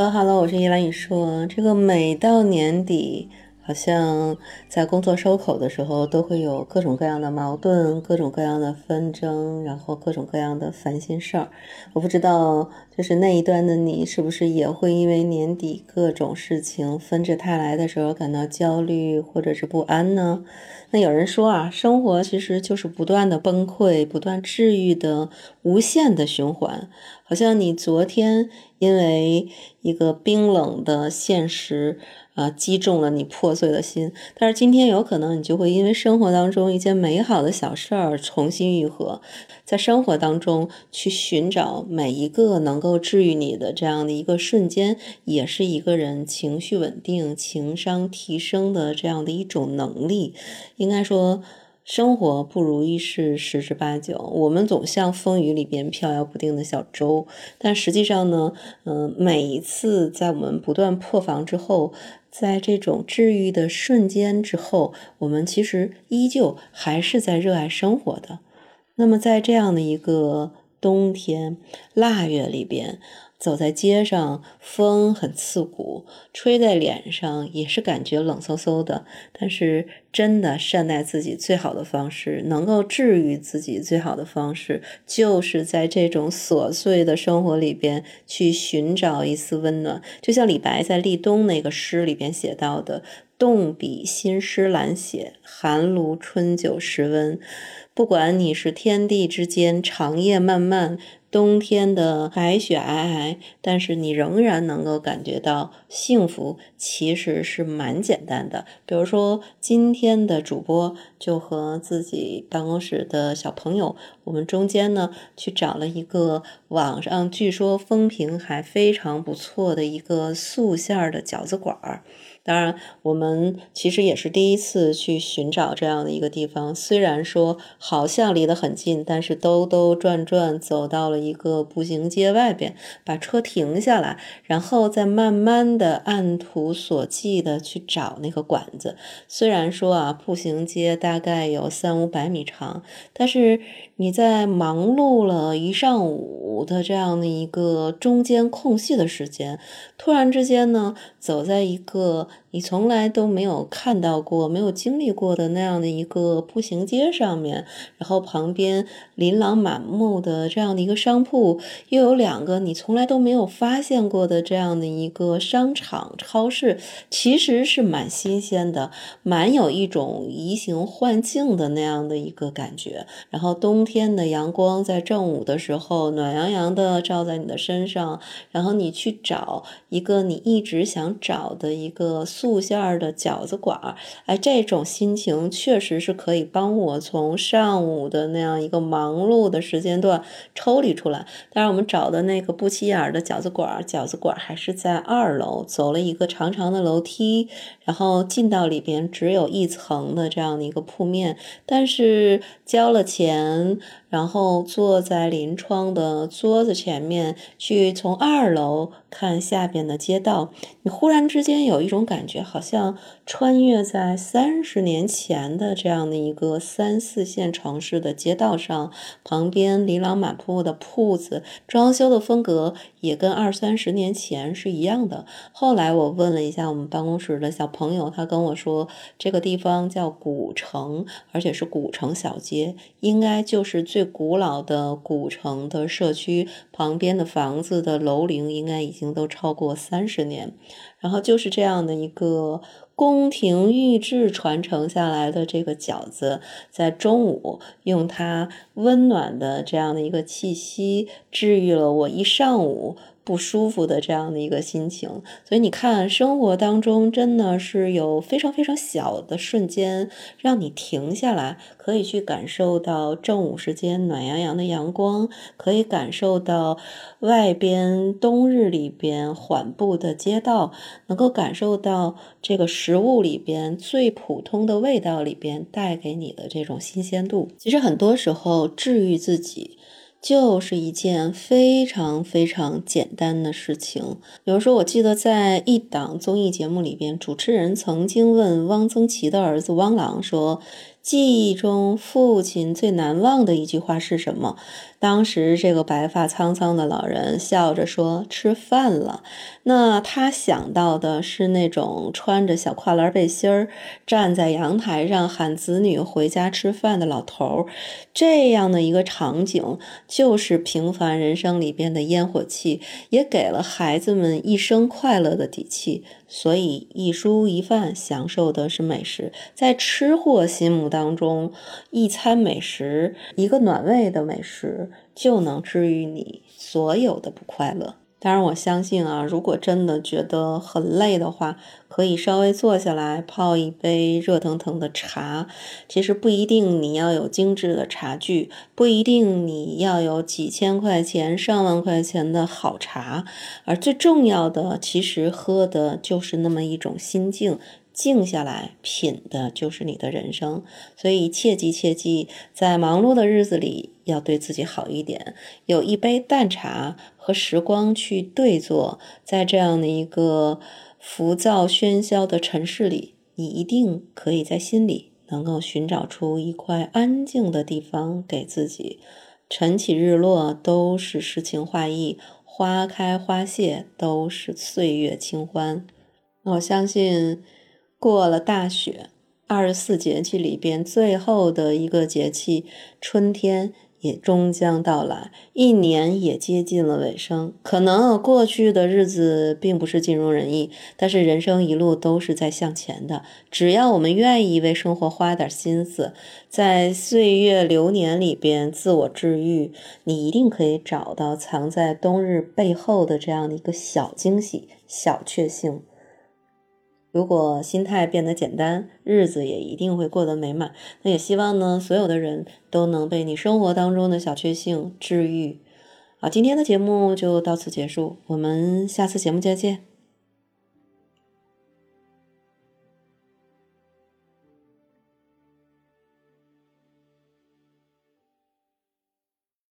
[0.00, 0.80] 哈哈喽，我是依兰。
[0.80, 3.28] 你说这个每到年底。
[3.62, 4.36] 好像
[4.68, 11.50] 在工作收口的时候，都会有各种各样的矛盾、各种各样的纷争，然后各种各样的烦心事儿。
[11.92, 20.42] 我不知道，就是那一段的你，是不是也会因为年底各种事情纷至沓来的时候感到焦虑或者是不安呢？
[20.92, 25.28] 那有人说啊，生活其实就是不断的崩溃、不断治愈的
[25.62, 26.88] 无限的循环。
[27.22, 29.46] 好像你昨天因为
[29.82, 32.00] 一个冰冷的现实。
[32.34, 34.12] 啊，击中了你破碎的心。
[34.38, 39.20] 但是今天有可能你就会因为生活当中一件美好的小事儿重新愈合，
[39.64, 50.34] 在生活当中去寻找每一个能够治愈你的这样的一个瞬间，也是一个人情绪稳定、情商提升的这样的一种能力。
[50.76, 51.42] 应该说。
[51.84, 57.26] 生活不如意事十之八九，我们总像风雨里边飘摇不定的小舟，
[57.58, 58.52] 但实际上呢，
[58.84, 61.92] 嗯，每一次在我们不断破防之后，
[62.30, 68.38] 在这种治愈的瞬间之后，我们其实依旧还是在热爱生活的。
[68.94, 71.56] 那么在这样的一个冬天
[71.94, 73.00] 腊月里边。
[73.40, 79.06] 走在街上，风很刺骨，吹在脸上也是感觉冷飕飕的。
[79.32, 90.02] 但是，真的善待自己最好的方式，能够治愈自己最好的方式，就是在这种琐碎的生活里边去寻找一丝温暖。
[90.20, 93.02] 就像李白在立冬那个诗里边写到的
[93.38, 97.40] ：“动笔新诗懒写，寒炉春酒时温。”
[97.92, 100.98] 不管你是天地之间长夜漫漫。
[101.30, 108.64] 冬天的白雪皑皑，但是你仍然能够感觉到幸福，其实是蛮简单的。
[108.84, 122.02] 比如说，今天的主播就和自己办公室的小朋友，我们中间呢去找了一个网上据说风评还非常不错的一个素馅儿的饺子馆儿。
[122.42, 126.74] 当然，我们其实也是第一次去寻找这样的一个地方。
[126.74, 138.96] 虽然说好像离得很近，但是兜兜转转走到了一个步行街外边，把车停下来，然后再慢慢的按图索骥的去找那个馆子。
[139.28, 142.82] 虽然说啊，步行街大概有三五百米长，
[143.12, 143.60] 但是
[143.96, 149.60] 你在忙碌了一上午的这样的一个中间空隙的时间，
[149.98, 152.28] 突然之间呢，走在一个。
[152.52, 157.64] 你从来都没有看到过、没有经历过的那样的一个步行街上面，
[157.96, 168.90] 然后旁边琳琅满目的这样的一个商铺，又有两个你从来都没有发现过的这样的一个商场、超市，其实是蛮新鲜的，
[169.22, 173.06] 蛮有一种移形换境的那样的一个感觉。
[173.30, 178.18] 然后冬天的阳光在正午的时候暖洋洋的照在你的身上，
[178.50, 182.26] 然后你去找一个你一直想找的一个。
[182.40, 190.22] 素馅儿的饺子馆儿，哎，这种心情确实是可以帮我从上午的那样一个忙碌的时间段
[190.54, 191.26] 抽离出来。
[191.52, 197.48] 当然，我们找的那个不起眼儿的饺子馆儿，饺子馆儿还是在二楼，走了一个长长的楼梯，
[197.84, 201.36] 然后进到里边只有一层的这样的一个铺面，
[201.66, 203.78] 但是交了钱。
[204.08, 210.50] 然后坐在临窗的桌子前面，去从二楼看下边的街道，
[210.82, 218.92] 你忽然之间有一种感觉，好像穿越在三十年前的这样的一个三四线城市的街道上，
[219.24, 225.24] 旁边琳琅满目的铺子，装修的风格也跟二三十年前是一样的。
[225.52, 228.86] 后来我问了一下我们办公室的小朋友，他跟我说，
[229.18, 234.10] 这个地方叫古城，而且是古城小街，应该就是最。
[234.12, 240.52] 古老的古城的社区旁边的房子的楼龄应该已经都超过三十年，
[240.98, 242.60] 然后就是这样的一个
[242.94, 252.96] 宫廷御制传承下来的这个饺子，在中午用它温暖的这样的一个气息治愈了我一上午。
[253.22, 255.08] 不舒服的这样的一个心情，
[255.44, 266.78] 所以你看，生活当中真的是有非常非常小的瞬间，让你停下来，可以去感受到正午时间暖洋洋的阳光，可以感受到
[267.20, 270.72] 外边冬日里边缓步的街道，
[271.06, 277.48] 能够感受到这个食物里边最普通的味道里边带给你的这种新鲜度。
[277.58, 279.76] 其实很多时候治愈自己。
[280.22, 284.18] 就是一件非常非常简单的事情。
[284.44, 290.60] 比如说，我记得在一档综艺节目里边，主持人曾经问汪曾祺的儿子汪朗说
[291.02, 294.56] ：“记忆中父亲最难忘的一句话是什么？
[294.98, 299.22] 当时这个白发苍苍的老人笑着说：“吃饭了。”
[299.64, 303.68] 那他想到的是那种穿着小跨栏背心儿
[304.06, 307.66] 站在阳台上喊子女回家吃饭的老头儿，
[308.12, 316.04] 这样的一个场景，就是平凡人生里边的烟火气，也给了孩子们一生快乐的底气。
[316.28, 321.52] 所以，一蔬一饭享受的是美食，在吃货心目当中，
[321.90, 327.94] 一餐美食，一个暖胃的美食，就能治愈你所有的不快乐。
[328.22, 331.56] 当然，我相信啊，如果真的觉得很累的话，
[331.88, 335.46] 可以稍微坐下来泡一杯热腾腾的茶。
[335.88, 343.24] 其实不一定你要有精致的茶具，不一定你要有几千块钱、上万块钱的好茶，
[343.64, 347.58] 而最重要的，其实喝的就是那么一种心境。
[348.00, 350.64] 静下来品的就是你的人生，
[350.96, 355.34] 所以切记切记，在忙碌的日子里要对自己好一点，
[355.66, 360.60] 有一杯淡茶和时光去对坐，在这样的一个
[360.98, 369.00] 浮躁喧嚣的城市里，你一定可以在心里能够寻找出一块安静的地方给自己。
[369.50, 375.86] 晨起日落都是诗情画意，花开花谢都是岁月清欢。
[376.44, 377.42] 我相信。
[378.00, 379.10] 过了大雪，
[379.46, 382.64] 二十四节气里边最后的一个节气
[382.98, 387.52] 春天也终将到来，一年也接近了尾声。
[387.62, 393.22] 可能过去的日子并不是尽如人意，但是人生一路都是在向前的。
[393.50, 396.14] 只要我们愿意为生活花点心思，
[396.48, 399.72] 在岁月流年里边自我治愈，
[400.04, 405.82] 你一定可以找到藏在冬日背后的这样的一个小惊喜、小确幸。
[407.12, 410.72] 如果心态变得简单，日子也一定会过得美满。
[411.02, 415.58] 那也希望呢，所有的人都能被你生活当中的小确幸治愈。
[416.18, 419.89] 好，今天的节目就到此结束，我们下次节目再见。